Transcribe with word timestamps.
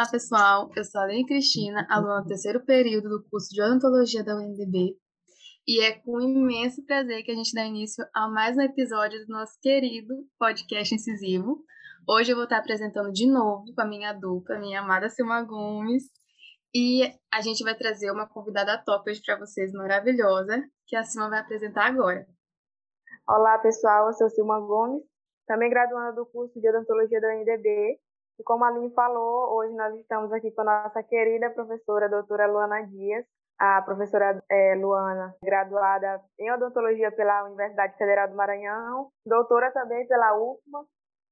Olá, 0.00 0.10
pessoal. 0.10 0.70
Eu 0.74 0.82
sou 0.82 0.98
a 0.98 1.04
Aline 1.04 1.26
Cristina, 1.26 1.86
aluna 1.90 2.22
do 2.22 2.26
terceiro 2.26 2.64
período 2.64 3.10
do 3.10 3.22
curso 3.28 3.50
de 3.50 3.62
odontologia 3.62 4.24
da 4.24 4.34
UNDB. 4.34 4.96
E 5.68 5.84
é 5.84 6.00
com 6.00 6.18
imenso 6.18 6.82
prazer 6.86 7.22
que 7.22 7.30
a 7.30 7.34
gente 7.34 7.52
dá 7.52 7.66
início 7.66 8.02
a 8.14 8.26
mais 8.26 8.56
um 8.56 8.62
episódio 8.62 9.20
do 9.26 9.30
nosso 9.30 9.58
querido 9.60 10.14
podcast 10.38 10.94
incisivo. 10.94 11.62
Hoje 12.08 12.32
eu 12.32 12.36
vou 12.36 12.44
estar 12.44 12.56
apresentando 12.56 13.12
de 13.12 13.30
novo 13.30 13.66
com 13.74 13.82
a 13.82 13.84
minha 13.84 14.14
dupla, 14.14 14.58
minha 14.58 14.80
amada 14.80 15.10
Silma 15.10 15.42
Gomes. 15.42 16.04
E 16.74 17.02
a 17.30 17.42
gente 17.42 17.62
vai 17.62 17.76
trazer 17.76 18.10
uma 18.10 18.26
convidada 18.26 18.82
top 18.82 19.10
hoje 19.10 19.20
para 19.22 19.38
vocês, 19.38 19.70
maravilhosa, 19.74 20.64
que 20.86 20.96
a 20.96 21.02
Silma 21.02 21.28
vai 21.28 21.40
apresentar 21.40 21.84
agora. 21.84 22.26
Olá, 23.28 23.58
pessoal. 23.58 24.06
Eu 24.06 24.14
sou 24.14 24.30
Silma 24.30 24.58
Gomes, 24.60 25.02
também 25.46 25.68
graduanda 25.68 26.14
do 26.14 26.24
curso 26.24 26.58
de 26.58 26.70
odontologia 26.70 27.20
da 27.20 27.28
UNDB 27.36 28.00
e 28.40 28.42
como 28.42 28.64
a 28.64 28.68
Aline 28.68 28.90
falou, 28.94 29.54
hoje 29.54 29.74
nós 29.74 29.94
estamos 30.00 30.32
aqui 30.32 30.50
com 30.52 30.62
a 30.62 30.84
nossa 30.84 31.02
querida 31.02 31.50
professora, 31.50 32.08
doutora 32.08 32.46
Luana 32.46 32.80
Dias, 32.86 33.26
a 33.58 33.82
professora 33.82 34.42
é, 34.50 34.74
Luana, 34.76 35.36
graduada 35.44 36.22
em 36.38 36.50
odontologia 36.50 37.12
pela 37.12 37.44
Universidade 37.44 37.98
Federal 37.98 38.28
do 38.28 38.36
Maranhão, 38.36 39.10
doutora 39.26 39.70
também 39.72 40.06
pela 40.06 40.38
UFMA, 40.38 40.86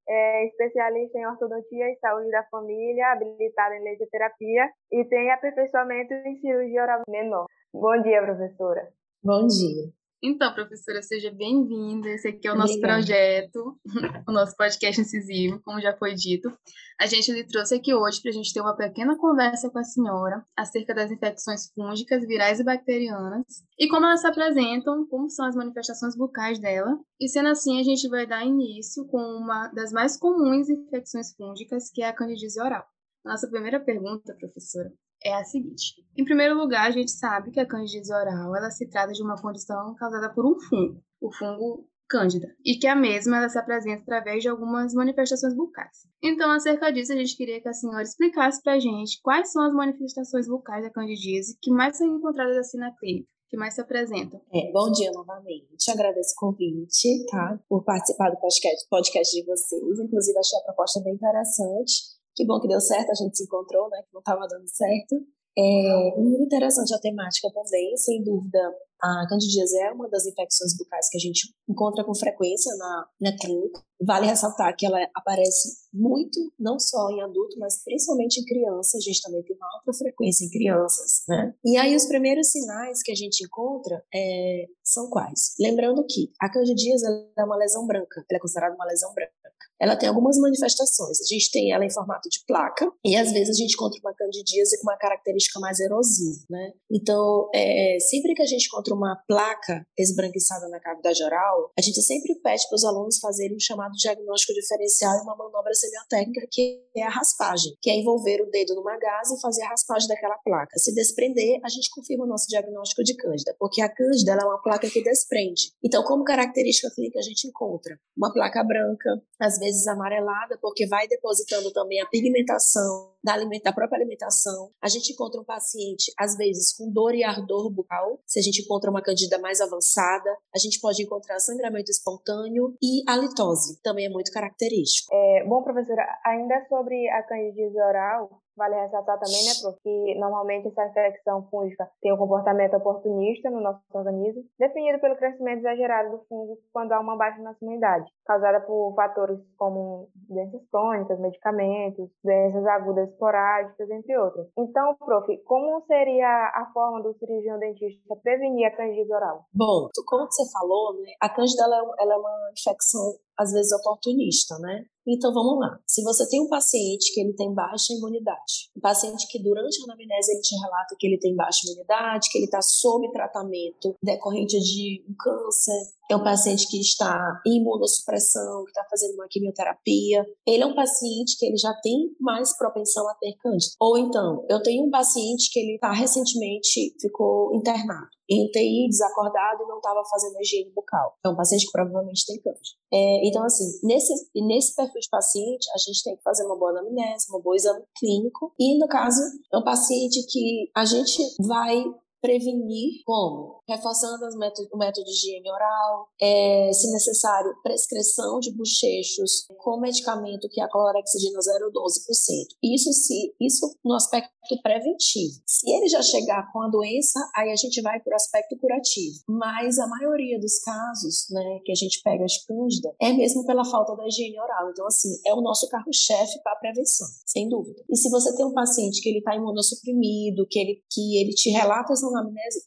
é 0.07 0.47
especialista 0.47 1.19
em 1.19 1.27
ortodontia 1.27 1.91
e 1.91 1.97
saúde 1.97 2.31
da 2.31 2.45
família, 2.51 3.13
habilitada 3.13 3.75
em 3.75 3.85
lesioterapia 3.85 4.69
e 4.93 5.05
tem 5.07 5.31
aperfeiçoamento 5.31 6.13
em 6.13 6.37
cirurgia 6.41 6.83
oral 6.83 7.03
menor. 7.09 7.47
Bom 7.73 8.03
dia, 8.03 8.23
professora. 8.23 8.89
Bom 9.25 9.47
dia. 9.47 9.98
Então, 10.21 10.53
professora, 10.53 11.01
seja 11.01 11.31
bem-vinda. 11.31 12.09
Esse 12.09 12.29
aqui 12.29 12.49
é 12.49 12.53
o 12.53 12.57
nosso 12.57 12.75
Obrigada. 12.75 13.03
projeto, 13.03 13.79
o 14.29 14.33
nosso 14.33 14.57
podcast 14.57 15.01
incisivo, 15.01 15.61
como 15.63 15.81
já 15.81 15.97
foi 15.97 16.13
dito. 16.15 16.53
A 17.01 17.07
gente 17.07 17.31
lhe 17.31 17.47
trouxe 17.47 17.77
aqui 17.77 17.95
hoje 17.95 18.21
para 18.21 18.31
a 18.33 18.35
gente 18.35 18.53
ter 18.53 18.61
uma 18.61 18.77
pequena 18.77 19.17
conversa 19.17 19.71
com 19.71 19.79
a 19.79 19.85
senhora 19.85 20.45
acerca 20.57 20.93
das 20.93 21.13
infecções 21.13 21.71
fúngicas, 21.73 22.27
virais 22.27 22.59
e 22.59 22.65
bacterianas 22.65 23.47
e 23.79 23.89
como 23.89 24.07
elas 24.07 24.21
se 24.21 24.27
apresentam, 24.27 25.07
como 25.07 25.31
são 25.31 25.47
as 25.47 25.55
manifestações 25.55 26.17
bucais 26.17 26.59
dela. 26.59 26.99
E 27.21 27.29
sendo 27.29 27.51
assim, 27.51 27.79
a 27.79 27.85
gente 27.85 28.09
vai 28.09 28.27
dar 28.27 28.45
início 28.45 29.07
com 29.07 29.19
uma 29.19 29.69
das 29.69 29.93
mais 29.93 30.19
comuns 30.19 30.69
infecções 30.69 31.33
fúngicas, 31.37 31.91
que 31.95 32.03
é 32.03 32.09
a 32.09 32.13
candidíase 32.13 32.61
oral. 32.61 32.85
Nossa 33.25 33.49
primeira 33.49 33.79
pergunta, 33.79 34.35
professora, 34.35 34.91
é 35.25 35.35
a 35.35 35.45
seguinte. 35.45 35.95
Em 36.17 36.25
primeiro 36.25 36.57
lugar, 36.57 36.87
a 36.87 36.91
gente 36.91 37.11
sabe 37.11 37.51
que 37.51 37.61
a 37.61 37.67
candidíase 37.67 38.13
oral 38.13 38.57
ela 38.57 38.71
se 38.71 38.89
trata 38.89 39.13
de 39.13 39.23
uma 39.23 39.37
condição 39.41 39.95
causada 39.95 40.33
por 40.33 40.47
um 40.47 40.59
fungo, 40.61 41.03
o 41.21 41.33
fungo 41.33 41.89
cândida, 42.09 42.49
e 42.65 42.77
que 42.77 42.87
a 42.87 42.97
mesma 42.97 43.37
ela 43.37 43.49
se 43.49 43.59
apresenta 43.59 44.03
através 44.03 44.43
de 44.43 44.49
algumas 44.49 44.95
manifestações 44.95 45.55
bucais. 45.55 46.07
Então, 46.23 46.51
acerca 46.51 46.91
disso, 46.91 47.13
a 47.13 47.17
gente 47.17 47.37
queria 47.37 47.61
que 47.61 47.69
a 47.69 47.73
senhora 47.73 48.03
explicasse 48.03 48.63
para 48.63 48.75
a 48.75 48.79
gente 48.79 49.21
quais 49.23 49.53
são 49.53 49.63
as 49.63 49.75
manifestações 49.75 50.49
bucais 50.49 50.83
da 50.83 50.91
candidíase 50.91 51.59
que 51.61 51.71
mais 51.71 51.99
são 51.99 52.17
encontradas 52.17 52.57
assim 52.57 52.79
na 52.79 52.91
clínica 52.97 53.29
que 53.49 53.57
mais 53.57 53.75
se 53.75 53.81
apresentam. 53.81 54.41
É, 54.53 54.71
bom 54.73 54.91
dia 54.91 55.11
novamente. 55.11 55.91
Agradeço 55.91 56.35
o 56.37 56.41
convite, 56.49 57.25
tá? 57.31 57.59
Por 57.69 57.83
participar 57.83 58.31
do 58.31 58.37
podcast, 58.37 58.87
podcast 58.91 59.35
de 59.35 59.47
vocês. 59.47 59.99
Inclusive, 60.01 60.39
achei 60.39 60.59
a 60.59 60.65
proposta 60.65 61.01
bem 61.03 61.15
interessante. 61.15 62.18
Que 62.39 62.47
bom 62.47 62.61
que 62.61 62.69
deu 62.69 62.81
certo, 62.81 63.11
a 63.11 63.15
gente 63.15 63.37
se 63.37 63.43
encontrou, 63.43 63.91
né? 63.91 64.01
Que 64.03 64.15
não 64.15 64.21
estava 64.21 64.47
dando 64.47 64.69
certo. 64.69 65.17
É 65.59 66.15
muito 66.17 66.45
interessante 66.45 66.95
a 66.95 67.01
temática 67.01 67.51
também, 67.53 67.97
sem 67.97 68.23
dúvida. 68.23 68.61
A 69.03 69.27
candidíase 69.29 69.77
é 69.81 69.91
uma 69.91 70.09
das 70.09 70.25
infecções 70.25 70.77
bucais 70.77 71.09
que 71.11 71.17
a 71.17 71.21
gente 71.21 71.53
encontra 71.69 72.05
com 72.05 72.15
frequência 72.15 72.73
na, 72.77 73.07
na 73.21 73.37
clínica. 73.37 73.83
Vale 74.01 74.27
ressaltar 74.27 74.73
que 74.77 74.87
ela 74.87 74.99
aparece 75.17 75.89
muito, 75.93 76.39
não 76.57 76.79
só 76.79 77.11
em 77.11 77.23
adulto, 77.23 77.59
mas 77.59 77.83
principalmente 77.83 78.41
em 78.41 78.45
criança. 78.45 78.99
A 78.99 79.01
gente 79.01 79.21
também 79.21 79.43
tem 79.43 79.57
uma 79.57 79.67
alta 79.79 79.93
frequência 79.99 80.45
em 80.45 80.51
crianças, 80.51 81.25
né? 81.29 81.53
E 81.65 81.77
aí 81.77 81.97
os 81.97 82.07
primeiros 82.07 82.53
sinais 82.53 83.03
que 83.03 83.11
a 83.11 83.17
gente 83.17 83.45
encontra 83.45 84.01
é, 84.15 84.67
são 84.85 85.11
quais? 85.11 85.55
Lembrando 85.59 86.07
que 86.09 86.31
a 86.41 86.49
candidíase 86.49 87.05
é 87.37 87.45
uma 87.45 87.57
lesão 87.57 87.85
branca, 87.85 88.25
ela 88.31 88.39
é 88.39 88.41
considerada 88.41 88.77
uma 88.77 88.87
lesão 88.87 89.13
branca 89.13 89.33
ela 89.81 89.97
tem 89.97 90.09
algumas 90.09 90.37
manifestações. 90.39 91.21
A 91.21 91.35
gente 91.35 91.51
tem 91.51 91.73
ela 91.73 91.85
em 91.85 91.91
formato 91.91 92.29
de 92.29 92.41
placa 92.47 92.91
e 93.05 93.17
às 93.17 93.33
vezes 93.33 93.51
a 93.51 93.59
gente 93.59 93.75
encontra 93.75 94.01
uma 94.01 94.15
candidíase 94.15 94.79
com 94.79 94.89
uma 94.89 94.97
característica 94.97 95.61
mais 95.61 95.79
erosiva, 95.79 96.45
né? 96.51 96.73
Então, 96.91 97.49
é, 97.55 97.99
sempre 98.01 98.35
que 98.35 98.43
a 98.43 98.47
gente 98.47 98.67
encontra 98.67 98.95
uma 98.95 99.17
placa 99.29 99.87
esbranquiçada 99.97 100.69
na 100.69 100.81
cavidade 100.81 101.23
oral, 101.23 101.71
a 101.79 101.83
gente 101.83 102.03
sempre 102.03 102.35
pede 102.43 102.67
para 102.69 102.77
os 102.77 102.85
alunos 102.85 103.19
fazerem 103.19 103.57
um 103.57 103.61
chamado 103.61 103.93
diagnóstico 103.93 104.53
diferencial 104.53 105.17
e 105.19 105.23
uma 105.23 105.37
manobra 105.37 105.73
semiotécnica 105.75 106.47
que 106.51 106.83
é 106.97 107.03
a 107.03 107.11
raspagem, 107.11 107.73
que 107.81 107.91
é 107.91 107.95
envolver 107.95 108.41
o 108.41 108.51
dedo 108.51 108.75
numa 108.75 108.99
gase 108.99 109.37
e 109.37 109.41
fazer 109.41 109.63
a 109.63 109.69
raspagem 109.69 110.09
daquela 110.09 110.37
placa. 110.39 110.77
Se 110.79 110.95
desprender, 110.95 111.61
a 111.65 111.69
gente 111.69 111.91
confirma 111.91 112.25
o 112.25 112.29
nosso 112.29 112.47
diagnóstico 112.49 113.05
de 113.05 113.15
cândida, 113.15 113.55
porque 113.59 113.81
a 113.81 113.89
cândida 113.89 114.33
é 114.33 114.45
uma 114.45 114.61
placa 114.61 114.89
que 114.89 115.03
desprende. 115.03 115.73
Então, 115.85 116.03
como 116.03 116.25
característica 116.25 116.91
clínica 116.95 117.19
a 117.19 117.23
gente 117.23 117.47
encontra 117.47 117.99
uma 118.17 118.33
placa 118.33 118.63
branca, 118.65 119.23
às 119.49 119.59
vezes 119.59 119.87
amarelada, 119.87 120.59
porque 120.61 120.87
vai 120.87 121.09
depositando 121.09 121.73
também 121.73 122.01
a 122.01 122.07
pigmentação 122.07 123.11
da, 123.23 123.37
da 123.37 123.73
própria 123.73 123.99
alimentação. 123.99 124.71
A 124.83 124.89
gente 124.89 125.13
encontra 125.13 125.41
um 125.41 125.45
paciente, 125.45 126.13
às 126.19 126.37
vezes, 126.37 126.75
com 126.77 126.91
dor 126.91 127.15
e 127.15 127.25
ardor 127.25 127.71
bucal, 127.71 128.21
se 128.27 128.39
a 128.39 128.43
gente 128.43 128.63
encontra 128.63 128.91
uma 128.91 129.03
candida 129.03 129.39
mais 129.39 129.61
avançada. 129.61 130.31
A 130.55 130.59
gente 130.59 130.81
pode 130.81 131.03
encontrar 131.03 131.39
sangramento 131.39 131.91
espontâneo 131.91 132.77
e 132.83 133.03
a 133.09 133.17
litose, 133.17 133.81
também 133.83 134.07
é 134.07 134.11
muito 134.11 134.33
característico. 134.33 135.15
É, 135.15 135.45
bom, 135.47 135.63
professora, 135.63 136.05
ainda 136.25 136.65
sobre 136.69 137.09
a 137.09 137.23
candidíase 137.23 137.81
oral, 137.81 138.41
Vale 138.59 138.75
ressaltar 138.75 139.17
também, 139.21 139.45
né, 139.47 139.53
porque 139.63 140.19
normalmente 140.19 140.67
essa 140.67 140.85
infecção 140.85 141.47
fúngica 141.49 141.89
tem 142.03 142.13
um 142.13 142.17
comportamento 142.17 142.75
oportunista 142.75 143.49
no 143.49 143.61
nosso 143.61 143.81
organismo, 143.95 144.43
definido 144.59 144.99
pelo 144.99 145.15
crescimento 145.15 145.61
exagerado 145.61 146.11
do 146.11 146.25
fungo 146.29 146.59
quando 146.73 146.91
há 146.91 146.99
uma 146.99 147.17
baixa 147.17 147.41
nossa 147.41 147.59
imunidade, 147.63 148.11
causada 148.27 148.61
por 148.61 148.95
fatores 148.97 149.39
como 149.57 150.09
doenças 150.29 150.61
crônicas, 150.73 151.21
medicamentos, 151.21 152.11
doenças 152.25 152.67
agudas 152.67 153.08
esporádicas, 153.09 153.91
entre 153.91 154.17
outras. 154.19 154.47
Então, 154.57 154.95
prof, 154.97 155.27
como 155.45 155.85
seria 155.87 156.27
a 156.27 156.71
forma 156.73 157.03
do 157.03 157.15
cirurgião 157.15 157.59
dentista 157.59 158.17
prevenir 158.23 158.67
a 158.67 158.77
candidíase 158.77 159.13
oral? 159.13 159.45
Bom, 159.55 159.89
como 160.07 160.27
você 160.31 160.51
falou, 160.53 160.95
né, 161.01 161.13
a 161.21 161.29
candida 161.29 161.65
ela 161.65 161.77
é, 161.77 162.13
é 162.13 162.17
uma 162.17 162.51
infecção 162.53 163.15
às 163.39 163.53
vezes 163.53 163.73
oportunista, 163.73 164.59
né? 164.59 164.85
Então 165.07 165.33
vamos 165.33 165.59
lá. 165.59 165.79
Se 165.87 166.03
você 166.03 166.29
tem 166.29 166.43
um 166.43 166.49
paciente 166.49 167.15
que 167.15 167.21
ele 167.21 167.33
tem 167.33 167.55
baixa 167.55 167.95
imunidade, 167.95 168.69
um 168.77 168.81
paciente 168.81 169.27
que 169.29 169.43
durante 169.43 169.81
a 169.81 169.85
anamnese 169.85 170.33
ele 170.33 170.43
te 170.43 170.55
relata 170.57 170.97
que 170.99 171.07
ele 171.07 171.19
tem 171.19 171.35
baixa 171.35 171.67
imunidade, 171.67 172.29
que 172.31 172.37
ele 172.37 172.45
está 172.45 172.61
sob 172.61 173.11
tratamento 173.11 173.95
decorrente 174.03 174.59
de 174.61 175.03
um 175.09 175.15
câncer, 175.19 175.93
é 176.11 176.17
um 176.17 176.23
paciente 176.23 176.67
que 176.69 176.79
está 176.79 177.41
em 177.47 177.57
imunossupressão, 177.59 178.65
que 178.65 178.71
está 178.71 178.85
fazendo 178.91 179.15
uma 179.15 179.29
quimioterapia. 179.29 180.27
Ele 180.47 180.63
é 180.63 180.67
um 180.67 180.75
paciente 180.75 181.39
que 181.39 181.47
ele 181.47 181.57
já 181.57 181.73
tem 181.83 182.15
mais 182.21 182.57
propensão 182.57 183.09
a 183.09 183.15
ter 183.15 183.35
câncer. 183.41 183.73
Ou 183.81 183.97
então, 183.97 184.45
eu 184.49 184.63
tenho 184.63 184.85
um 184.85 184.91
paciente 184.91 185.51
que 185.51 185.59
ele 185.59 185.75
está 185.77 185.93
recentemente 185.93 186.95
ficou 187.01 187.55
internado 187.55 188.18
em 188.29 188.45
UTI, 188.47 188.89
desacordado 188.89 189.63
e 189.63 189.67
não 189.67 189.79
estava 189.79 190.03
fazendo 190.11 190.41
higiene 190.41 190.73
bucal. 190.73 191.15
É 191.25 191.29
um 191.29 191.37
paciente 191.37 191.67
que 191.67 191.73
provavelmente 191.73 192.27
tem 192.27 192.41
câncer. 192.41 192.77
É, 192.93 193.29
então, 193.29 193.43
assim, 193.45 193.65
nesse, 193.83 194.13
nesse 194.35 194.75
perfil 194.75 195.01
de 195.01 195.09
paciente, 195.11 195.67
a 195.75 195.79
gente 195.79 196.03
tem 196.03 196.17
que 196.17 196.23
fazer 196.23 196.45
uma 196.45 196.59
boa 196.59 196.71
anamnese, 196.71 197.27
um 197.35 197.41
bom 197.41 197.55
exame 197.55 197.83
clínico. 197.99 198.53
E, 198.59 198.79
no 198.79 198.89
caso, 198.89 199.21
é 199.53 199.59
um 199.59 199.65
paciente 199.65 200.27
que 200.29 200.71
a 200.75 200.85
gente 200.85 201.23
vai 201.47 201.85
prevenir 202.21 203.03
como? 203.05 203.61
Reforçando 203.69 204.27
métodos, 204.39 204.71
o 204.73 204.77
método 204.77 205.05
de 205.05 205.11
higiene 205.11 205.51
oral, 205.51 206.09
é, 206.21 206.71
se 206.73 206.91
necessário, 206.91 207.55
prescrição 207.63 208.41
de 208.41 208.53
bochechos 208.53 209.47
com 209.59 209.81
medicamento 209.81 210.49
que 210.49 210.61
é 210.61 210.65
a 210.65 210.69
clorexidina 210.69 211.39
0,12%. 211.39 212.47
Isso, 212.63 212.93
se, 212.93 213.35
isso 213.41 213.77
no 213.85 213.95
aspecto 213.95 214.31
preventivo. 214.63 215.35
Se 215.47 215.71
ele 215.71 215.89
já 215.89 216.03
chegar 216.03 216.51
com 216.53 216.63
a 216.63 216.69
doença, 216.69 217.21
aí 217.35 217.51
a 217.51 217.57
gente 217.57 217.81
vai 217.83 218.01
para 218.01 218.13
o 218.13 218.17
aspecto 218.17 218.57
curativo. 218.59 219.19
Mas 219.29 219.79
a 219.79 219.87
maioria 219.87 220.39
dos 220.39 220.59
casos 220.61 221.27
né, 221.31 221.61
que 221.65 221.73
a 221.73 221.75
gente 221.75 222.01
pega 222.03 222.25
de 222.25 222.47
cândida 222.47 222.95
é 223.01 223.13
mesmo 223.13 223.45
pela 223.45 223.65
falta 223.65 223.95
da 223.95 224.07
higiene 224.07 224.41
oral. 224.41 224.71
Então, 224.71 224.87
assim, 224.87 225.11
é 225.27 225.35
o 225.35 225.41
nosso 225.41 225.69
carro-chefe 225.69 226.43
para 226.43 226.53
a 226.53 226.57
prevenção, 226.57 227.07
sem 227.27 227.49
dúvida. 227.49 227.83
E 227.89 227.97
se 227.97 228.09
você 228.11 228.35
tem 228.35 228.47
um 228.47 228.53
paciente 228.53 229.03
que 229.03 229.09
ele 229.09 229.19
está 229.19 229.35
imunossuprimido, 229.35 230.47
que 230.49 230.59
ele, 230.59 230.83
que 230.91 231.21
ele 231.21 231.33
te 231.33 231.51
relata 231.51 231.93
as 231.93 232.03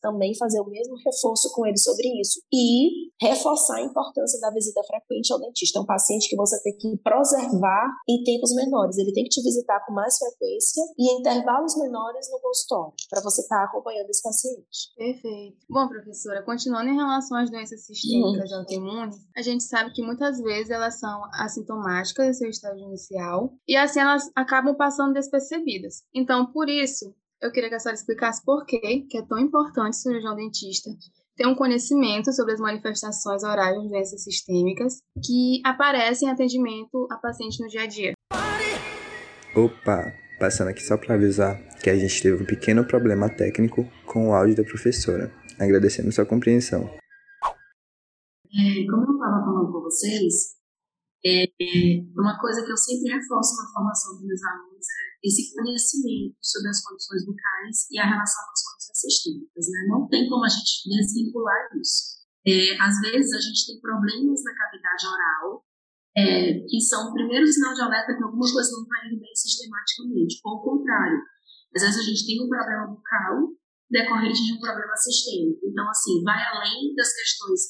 também 0.02 0.36
fazer 0.38 0.60
o 0.60 0.70
mesmo 0.70 0.96
reforço 1.06 1.52
com 1.54 1.66
ele 1.66 1.78
sobre 1.78 2.08
isso. 2.20 2.42
E 2.52 3.12
reforçar 3.22 3.78
a 3.78 3.84
importância 3.84 4.40
da 4.40 4.52
visita 4.52 4.82
frequente 4.84 5.32
ao 5.32 5.40
dentista. 5.40 5.80
É 5.80 5.82
um 5.82 5.86
paciente 5.86 6.30
que 6.30 6.36
você 6.36 6.62
tem 6.64 6.78
que 6.78 6.98
preservar 6.98 7.88
em 8.10 8.24
tempos 8.24 8.54
menores. 8.56 8.98
Ele 8.98 9.14
tem 9.14 9.24
que 9.24 9.30
te 9.30 9.42
visitar 9.42 9.84
com 9.86 9.94
mais 9.94 10.18
frequência 10.18 10.84
e 10.98 11.12
em 11.12 11.20
intervalos 11.20 11.78
menores 11.78 12.30
no 12.32 12.40
consultório, 12.40 12.94
para 13.10 13.22
você 13.22 13.42
estar 13.42 13.60
tá 13.60 13.64
acompanhando 13.66 14.10
esse 14.10 14.22
paciente. 14.22 14.94
Perfeito. 14.96 15.58
Bom, 15.70 15.88
professora, 15.88 16.44
continuando 16.44 16.90
em 16.90 16.96
relação 16.96 17.38
às 17.38 17.50
doenças 17.50 17.86
sistêmicas 17.86 18.52
uhum. 18.52 18.58
autoimunes, 18.60 19.16
a 19.36 19.42
gente 19.42 19.64
sabe 19.64 19.94
que 19.94 20.02
muitas 20.02 20.40
vezes 20.40 20.70
elas 20.70 21.00
são 21.00 21.24
assintomáticas 21.34 22.28
em 22.28 22.34
seu 22.34 22.50
estágio 22.50 22.86
inicial 22.86 23.54
e 23.68 23.76
assim 23.76 24.00
elas 24.00 24.30
acabam 24.36 24.76
passando 24.76 25.14
despercebidas. 25.14 26.04
Então, 26.14 26.52
por 26.52 26.70
isso, 26.70 27.14
eu 27.42 27.52
queria 27.52 27.70
que 27.70 27.76
a 27.76 27.80
senhora 27.80 27.98
explicasse 27.98 28.46
por 28.46 28.66
que, 28.66 29.02
que 29.10 29.18
é 29.18 29.26
tão 29.26 29.40
importante 29.40 29.94
o 29.94 29.98
cirurgião 29.98 30.36
dentista 30.36 30.92
ter 31.36 31.48
um 31.48 31.56
conhecimento 31.56 32.32
sobre 32.34 32.54
as 32.54 32.60
manifestações 32.60 33.44
orais 33.44 33.82
de 33.82 33.90
doenças 33.90 34.24
sistêmicas 34.24 35.00
que 35.26 35.60
aparecem 35.66 36.28
em 36.28 36.32
atendimento 36.32 37.08
a 37.10 37.18
paciente 37.18 37.60
no 37.64 37.68
dia 37.68 37.82
a 37.82 37.88
dia. 37.88 38.14
Opa, 39.56 40.14
passando 40.40 40.68
aqui 40.68 40.84
só 40.84 40.98
para 40.98 41.16
avisar 41.16 41.58
que 41.82 41.90
a 41.90 41.98
gente 41.98 42.22
teve 42.22 42.44
um 42.44 42.46
pequeno 42.46 42.86
problema 42.86 43.28
técnico 43.28 43.90
com 44.06 44.30
o 44.30 44.34
áudio 44.34 44.58
da 44.58 44.64
professora. 44.64 45.34
Agradecemos 45.60 46.14
sua 46.14 46.26
compreensão. 46.26 46.84
É, 48.54 48.86
como 48.86 49.06
eu 49.08 49.14
estava 49.14 49.44
falando 49.44 49.72
com 49.72 49.82
vocês, 49.82 50.58
é, 51.26 51.46
uma 52.16 52.38
coisa 52.40 52.64
que 52.64 52.72
eu 52.72 52.78
sempre 52.78 53.14
reforço 53.14 53.56
na 53.56 53.72
formação 53.74 54.14
dos 54.14 54.28
meus 54.28 54.44
alunos 54.44 54.86
é 54.86 55.11
esse 55.24 55.54
conhecimento 55.54 56.36
sobre 56.42 56.70
as 56.70 56.82
condições 56.82 57.26
bucais 57.26 57.88
e 57.92 58.00
a 58.00 58.10
relação 58.10 58.46
com 58.46 58.52
as 58.52 58.64
condições 58.66 59.00
sistêmicas. 59.00 59.66
Né? 59.70 59.80
Não 59.88 60.08
tem 60.08 60.28
como 60.28 60.44
a 60.44 60.50
gente 60.50 60.90
desvincular 60.90 61.70
isso. 61.80 62.22
É, 62.46 62.74
às 62.82 63.00
vezes 63.02 63.32
a 63.34 63.40
gente 63.40 63.68
tem 63.68 63.80
problemas 63.80 64.44
na 64.44 64.56
cavidade 64.56 65.06
oral, 65.06 65.64
é, 66.18 66.60
que 66.68 66.82
são 66.82 67.10
o 67.10 67.14
primeiro 67.14 67.46
sinal 67.46 67.74
de 67.74 67.82
alerta 67.82 68.18
que 68.18 68.24
alguma 68.24 68.52
coisa 68.52 68.72
não 68.74 68.84
está 68.84 69.08
indo 69.08 69.22
bem 69.22 69.36
sistematicamente. 69.36 70.42
Ou 70.44 70.58
o 70.58 70.64
contrário, 70.64 71.22
às 71.76 71.84
vezes 71.84 72.00
a 72.00 72.04
gente 72.04 72.26
tem 72.26 72.44
um 72.44 72.50
problema 72.50 72.88
bucal 72.88 73.54
decorrente 73.90 74.42
de 74.44 74.54
um 74.54 74.60
problema 74.60 74.96
sistêmico. 74.96 75.60
Então, 75.70 75.88
assim, 75.90 76.24
vai 76.24 76.42
além 76.50 76.96
das 76.96 77.14
questões 77.14 77.62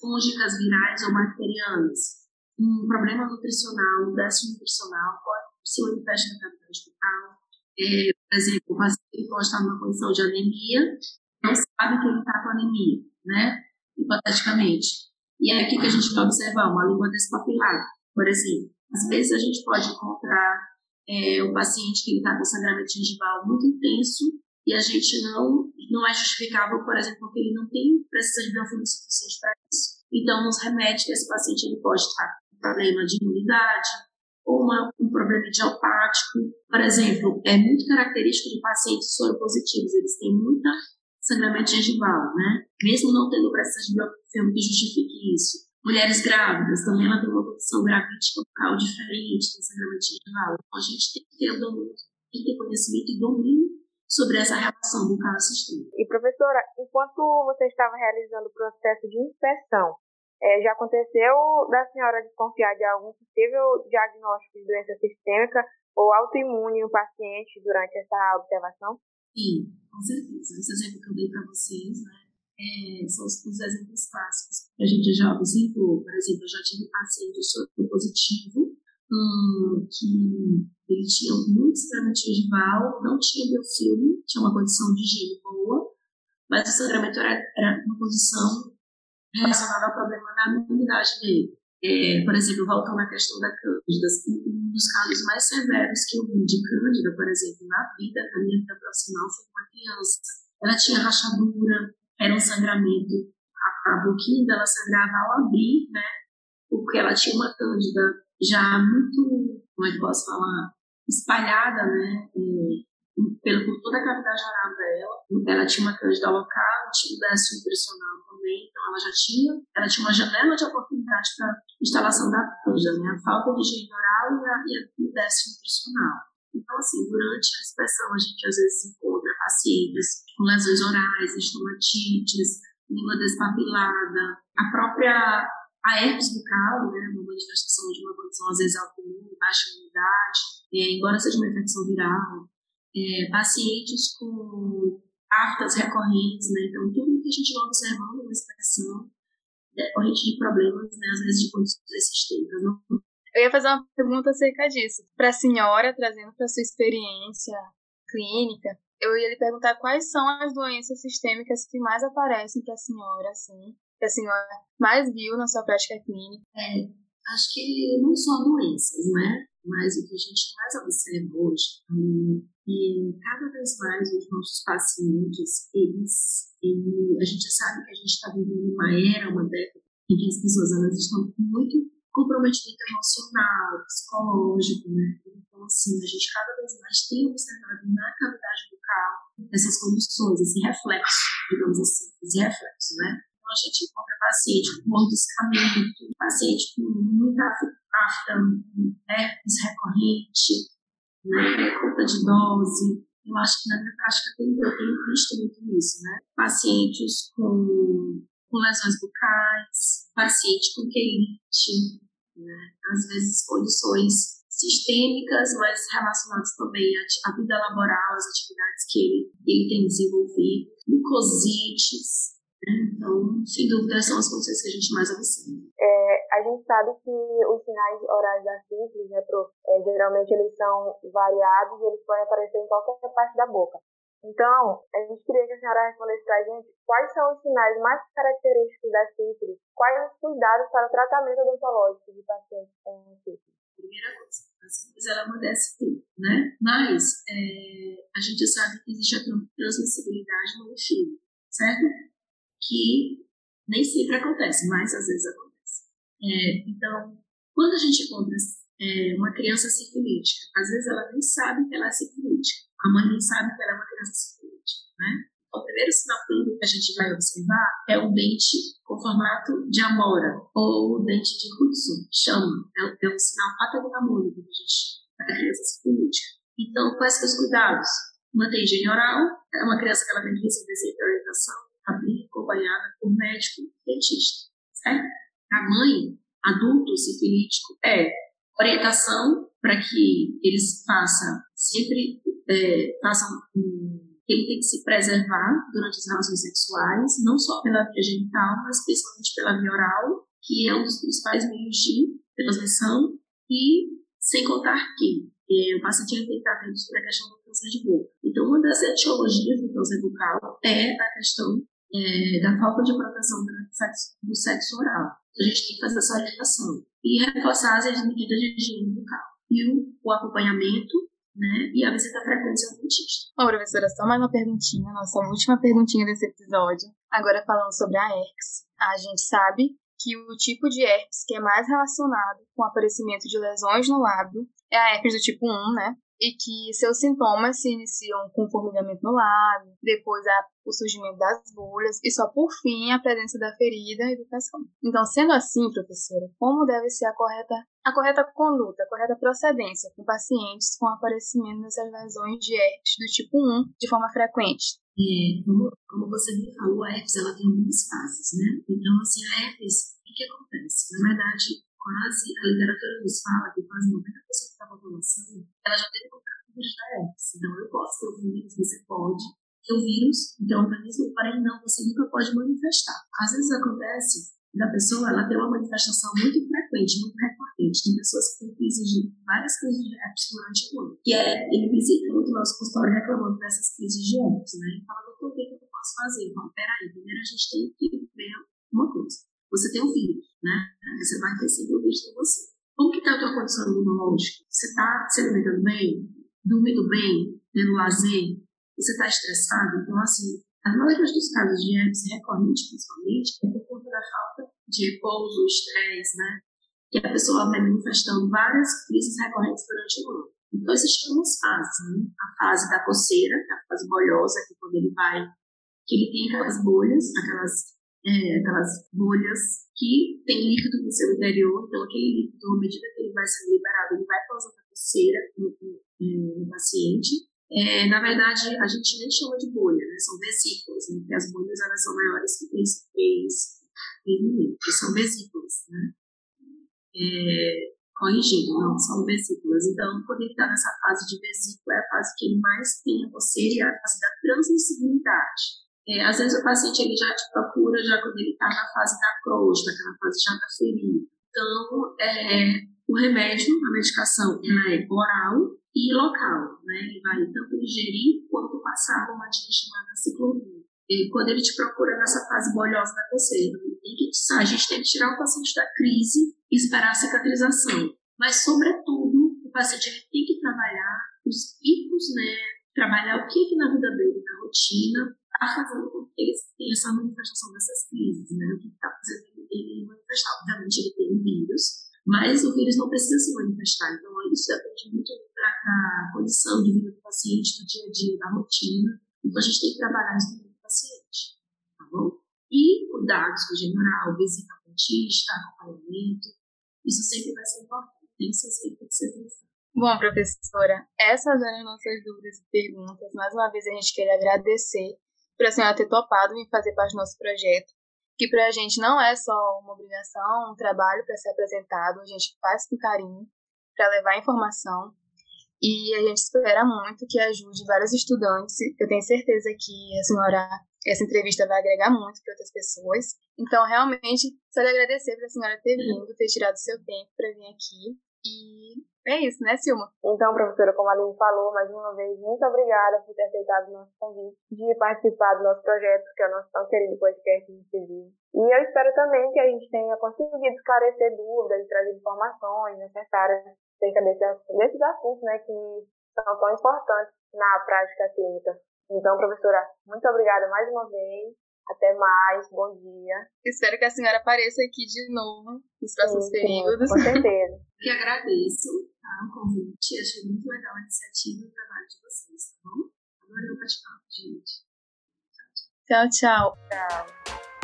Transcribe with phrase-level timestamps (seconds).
[0.00, 2.26] fúngicas, virais ou bacterianas
[2.58, 7.36] um problema nutricional, um déficit nutricional, pode se manifestar na cavidade bucal.
[7.78, 10.80] É, por exemplo, o paciente pode estar numa condição de anemia,
[11.42, 13.62] não sabe que ele está com anemia, né?
[13.98, 14.88] Hipoteticamente.
[15.40, 17.84] E é aqui que a gente vai observar uma língua despapilada,
[18.14, 18.70] por exemplo.
[18.94, 20.76] Às vezes a gente pode encontrar
[21.08, 24.24] é, um paciente que está com sangramento gengival muito intenso
[24.66, 28.52] e a gente não, não é justificável, por exemplo, porque ele não tem precisão de
[28.52, 29.96] biofilme suficiente para isso.
[30.12, 33.88] Então, nos remete que esse paciente ele pode estar problema de imunidade
[34.46, 36.38] uma, um problema idiopático.
[36.68, 40.70] Por exemplo, é muito característico de pacientes soropositivos, eles têm muita
[41.20, 42.64] sangramento gengival, né?
[42.82, 45.66] Mesmo não tendo presença de biofilme que justifique isso.
[45.84, 50.54] Mulheres grávidas também ela tem uma condição gravídica bucal diferente, tem sangramento gengival.
[50.54, 51.94] Então a gente tem que ter, domínio,
[52.30, 53.66] tem que ter conhecimento e domínio
[54.06, 55.90] sobre essa relação bucal assistida.
[55.98, 59.94] E professora, enquanto você estava realizando o processo de inspeção,
[60.42, 61.34] é, já aconteceu
[61.70, 65.64] da senhora desconfiar de algum possível diagnóstico de doença sistêmica
[65.96, 69.00] ou autoimune no paciente durante essa observação?
[69.32, 70.60] Sim, com certeza.
[70.60, 74.86] Esse exemplo que eu dei para vocês, né, é, são os, os, exemplos clássicos a
[74.86, 76.02] gente já observou.
[76.02, 78.76] Por exemplo, eu já tive paciente soro positivo,
[79.12, 85.40] hum, que ele tinha muito sangramento gengival, não tinha biofilme, tinha uma condição de higiene
[85.42, 85.92] boa,
[86.48, 88.75] mas o sangramento era, era uma condição
[89.40, 91.56] relacionado ao problema da imunidade dele.
[91.84, 94.08] É, por exemplo, voltando à questão da Cândida,
[94.48, 98.42] um dos casos mais severos que eu vi de Cândida, por exemplo, na vida, na
[98.42, 100.20] minha vida profissional, foi uma criança.
[100.64, 103.14] Ela tinha rachadura, era um sangramento,
[103.54, 106.02] a, a boquinha dela sangrava ao abrir, né?
[106.68, 110.72] Porque ela tinha uma Cândida já muito, como é que posso falar,
[111.08, 112.28] espalhada, né?
[113.16, 115.16] Pelo, por toda a cavidade oral dela.
[115.48, 119.88] Ela tinha uma cândida local, tinha um déficit nutricional também, então ela já tinha, ela
[119.88, 123.16] tinha uma janela de oportunidade para instalação da cândida, né?
[123.16, 124.36] A falta de higiene oral
[124.68, 126.16] e, e, o déficit nutricional.
[126.52, 132.60] Então, assim, durante a inspeção, a gente às vezes encontra pacientes com lesões orais, estomatites,
[132.90, 135.48] língua despapilada, a própria
[135.86, 140.40] a herpes bucal, né, uma manifestação de uma condição às vezes autoimune, baixa imunidade,
[140.74, 142.50] é, embora seja uma infecção viral,
[142.96, 145.00] é, pacientes com
[145.30, 146.60] aftas recorrentes, né?
[146.68, 149.10] Então, tudo que a gente vai observando na expressão
[149.74, 152.62] decorrente de problemas, né, às vezes de condições sistêmicas.
[152.62, 152.80] Não?
[153.34, 155.02] Eu ia fazer uma pergunta acerca disso.
[155.14, 157.58] Para a senhora, trazendo para sua experiência
[158.08, 162.78] clínica, eu ia lhe perguntar quais são as doenças sistêmicas que mais aparecem para a
[162.78, 164.48] senhora, assim, que a senhora
[164.80, 166.42] mais viu na sua prática clínica.
[166.56, 166.88] É,
[167.34, 169.44] acho que não só doenças, né?
[169.66, 175.68] Mas o que a gente mais observa hoje é cada vez mais os nossos pacientes,
[175.74, 176.54] eles,
[177.20, 180.40] a gente sabe que a gente está vivendo uma era, uma década, em que as
[180.40, 185.20] pessoas elas estão muito comprometidas emocional, psicológico, né?
[185.26, 190.60] Então, assim, a gente cada vez mais tem observado na cavidade bucal essas condições, esse
[190.60, 193.20] reflexo, digamos assim, esse reflexo, né?
[193.36, 197.44] Então, a gente encontra paciente com mordiscamento, paciente com muita
[198.06, 198.32] afta,
[199.10, 200.70] herpes recorrente,
[201.24, 203.06] né, conta de dose.
[203.26, 206.18] Eu acho que na minha prática tem, eu tenho visto muito isso, né?
[206.36, 212.70] Pacientes com, com lesões bucais, paciente com quelite, né?
[212.92, 216.86] Às vezes condições sistêmicas, mas relacionadas também
[217.26, 222.36] à, vida laboral, às atividades que ele, ele tem desenvolvido, mucosites.
[222.64, 222.94] Né?
[222.94, 225.65] Então, sem dúvida, são as condições que a gente mais observa.
[226.46, 231.82] Gente sabe que os sinais orais da sífilis, né, pro, é, geralmente eles são variados
[231.82, 233.78] e eles podem aparecer em qualquer parte da boca.
[234.24, 237.78] Então, a gente queria que a senhora respondesse para a gente quais são os sinais
[237.80, 243.56] mais característicos da sífilis, quais os cuidados para o tratamento odontológico de pacientes com sífilis.
[243.76, 246.56] Primeira coisa, a sífilis ela amadece tudo, né?
[246.60, 249.22] Mas é, a gente sabe que existe a
[249.54, 251.18] transmissibilidade no filho,
[251.50, 251.86] certo?
[252.62, 253.26] Que
[253.68, 255.45] nem sempre acontece, mas às vezes acontece.
[256.22, 257.16] É, então,
[257.54, 258.36] quando a gente encontra
[258.80, 263.08] é, uma criança sifilítica, às vezes ela nem sabe que ela é sifilítica a mãe
[263.08, 265.10] nem sabe que ela é uma criança sifilítica, né?
[265.48, 269.68] Então, o primeiro sinal clínico que a gente vai observar é o dente com formato
[269.70, 272.70] de amora, ou dente de Hudson, chama.
[272.76, 276.28] É, é um sinal patognomônico que a gente chama, da criança sifilítica.
[276.58, 277.88] Então, quais são os cuidados?
[278.34, 281.54] Manter higiene oral, é uma criança que ela tem que receber sempre orientação,
[282.04, 285.08] bem acompanhada por médico dentista, certo?
[285.52, 288.10] A mãe, adulto sifilítico, é
[288.60, 295.98] orientação para que eles façam sempre é, façam um, ele tem que se preservar durante
[295.98, 300.74] as relações sexuais, não só pela via genital, mas principalmente pela via oral, que é
[300.74, 303.86] um dos principais meios de transmissão, e
[304.20, 307.70] sem contar que é, o paciente tem que estar atento sobre a questão do câncer
[307.70, 308.10] de boca.
[308.24, 311.62] Então, uma das etiologias do câncer bucal é a questão
[311.94, 315.12] é, da falta de proteção do sexo, do sexo oral.
[315.38, 319.20] A gente tem que fazer essa orientação e reforçar as medidas de higiene bucal.
[319.50, 321.70] E o, o acompanhamento né?
[321.74, 323.30] E a visita frequente ao dentista.
[323.36, 326.88] Bom, professora, só mais uma perguntinha, nossa última perguntinha desse episódio.
[327.12, 328.64] Agora falando sobre a herpes.
[328.80, 333.28] A gente sabe que o tipo de herpes que é mais relacionado com o aparecimento
[333.28, 335.96] de lesões no lábio é a herpes do tipo 1, né?
[336.20, 341.52] E que seus sintomas se iniciam com formigamento no lábio, depois há o surgimento das
[341.54, 344.60] bolhas e só por fim a presença da ferida e irritação.
[344.82, 347.54] Então, sendo assim, professora, como deve ser a correta,
[347.84, 353.06] a correta conduta, a correta procedência com pacientes com aparecimento dessas lesões de herpes do
[353.06, 354.80] tipo 1 de forma frequente?
[354.98, 358.64] É, como, como você me falou, a herpes ela tem muitas fases, né?
[358.68, 360.98] Então, assim, a herpes, o que acontece?
[360.98, 366.10] Na verdade, quase, a literatura nos fala que quase 90% da população ela já teve
[366.10, 367.26] contato com o vírus da herpes.
[367.38, 369.24] Então, eu posso ter o vírus, você pode
[369.62, 372.98] ter o vírus, então o organismo, porém não, você nunca pode manifestar.
[373.22, 377.84] Às vezes acontece da pessoa ela tem uma manifestação muito frequente, muito recorrente.
[377.84, 380.98] Tem pessoas que têm crises de várias crises de herpes durante o ano.
[381.04, 384.80] Que é, ele visita muito o nosso consultório reclamando dessas crises de herpes, né?
[384.80, 386.32] E fala, doutor, o que eu posso fazer?
[386.32, 388.32] Bom, peraí, primeiro a gente tem que ver
[388.72, 390.70] uma coisa você tem um vírus, né?
[391.02, 392.54] Você vai ter sempre o vírus com você.
[392.76, 394.46] Como que está a tua condição imunológica?
[394.46, 396.06] Você está se alimentando bem?
[396.44, 397.34] Dormindo bem?
[397.52, 398.38] Tendo lazer?
[398.78, 399.82] Você está estressado?
[399.82, 404.52] Então, assim, a maioria dos casos de herpes recorrente, principalmente, é por conta da falta
[404.68, 406.40] de repouso, estresse, né?
[406.90, 410.28] Que a pessoa vai manifestando várias crises recorrentes durante o ano.
[410.54, 411.96] Então, existem algumas fases, né?
[412.06, 415.26] A fase da coceira, que é a fase bolhosa, que é quando ele vai,
[415.86, 417.75] que ele tem aquelas bolhas, aquelas
[418.06, 423.02] é, aquelas bolhas que tem líquido no seu interior, então aquele líquido, à medida que
[423.02, 427.26] ele vai sendo liberado, ele vai causando coceira no, no, no paciente.
[427.50, 429.98] É, na verdade, a gente nem chama de bolha, né?
[429.98, 430.98] são vesículas, né?
[430.98, 433.34] porque as bolhas elas são maiores que 3, 3,
[434.04, 435.54] 3 milímetros, são vesículas.
[435.70, 435.92] Né?
[436.94, 439.66] É, corrigindo, não são vesículas.
[439.66, 443.04] Então, quando ele está nessa fase de vesícula, é a fase que ele mais tem
[443.04, 445.65] a coceira e é a fase da transmissibilidade.
[445.88, 448.98] É, às vezes o paciente ele já te procura já quando ele está na fase
[448.98, 451.06] da crosta, aquela fase já da ferida.
[451.30, 456.78] Então, é, o remédio, a medicação, ela é oral e local, né?
[456.88, 460.64] Ele vai tanto ingerir quanto passar uma dieta chamada ciclovir.
[460.88, 463.58] E quando ele te procura nessa fase bolhosa da coceira,
[464.38, 467.94] a gente tem que tirar o paciente da crise e esperar a cicatrização.
[468.18, 472.55] Mas, sobretudo, o paciente ele tem que trabalhar os picos, né?
[472.76, 476.76] Trabalhar o que, que na vida dele, na rotina, está fazendo com que eles tenham
[476.76, 478.44] essa manifestação dessas crises, né?
[478.52, 480.36] O que está fazendo ele manifestar?
[480.44, 483.96] Obviamente, ele tem vírus, mas o vírus não precisa se manifestar.
[483.96, 488.30] Então, isso depende muito da, condição de vida do paciente, do dia a dia, da
[488.36, 489.00] rotina.
[489.24, 491.40] Então, a gente tem que trabalhar isso com o paciente,
[491.80, 492.20] tá bom?
[492.52, 496.28] E cuidados com o general, visita ao dentista, acompanhamento,
[496.84, 499.45] isso sempre vai ser importante, tem que ser sempre que ser pensado.
[499.76, 503.12] Bom, professora, essas eram as nossas dúvidas e perguntas.
[503.12, 504.96] Mais uma vez a gente queria agradecer
[505.36, 507.74] para a senhora ter topado em fazer parte do nosso projeto,
[508.16, 512.06] que para a gente não é só uma obrigação, um trabalho para ser apresentado, a
[512.06, 513.28] gente faz com carinho.
[513.76, 514.94] para levar informação
[515.60, 518.56] e a gente espera muito que ajude vários estudantes.
[518.80, 520.48] Eu tenho certeza que a senhora,
[520.86, 523.04] essa entrevista vai agregar muito para outras pessoas.
[523.38, 527.28] Então, realmente, só de agradecer para a senhora ter vindo, ter tirado seu tempo para
[527.28, 528.00] vir aqui.
[528.24, 529.86] E é isso, né, Silma?
[530.04, 533.72] Então, professora, como a Aline falou, mais uma vez, muito obrigada por ter aceitado o
[533.72, 538.10] nosso convite de participar do nosso projeto, que é o nosso tão querido podcast inclusive.
[538.34, 543.44] E eu espero também que a gente tenha conseguido esclarecer dúvidas e trazer informações necessárias
[543.76, 545.52] acerca desse, desses assuntos, né, que
[546.14, 548.58] são tão importantes na prática clínica.
[548.90, 551.45] Então, professora, muito obrigada mais uma vez.
[551.68, 553.28] Até mais, bom dia.
[553.44, 556.88] Espero que a senhora apareça aqui de novo nos próximos sim, períodos.
[556.88, 557.60] Sim, com certeza.
[557.80, 562.50] que agradeço tá, o convite, achei muito legal a iniciativa e o trabalho de vocês,
[562.50, 562.90] tá bom?
[563.22, 564.66] Adorei o bate-papo, gente.
[565.86, 566.56] Tchau, tchau.
[566.68, 567.55] Tchau.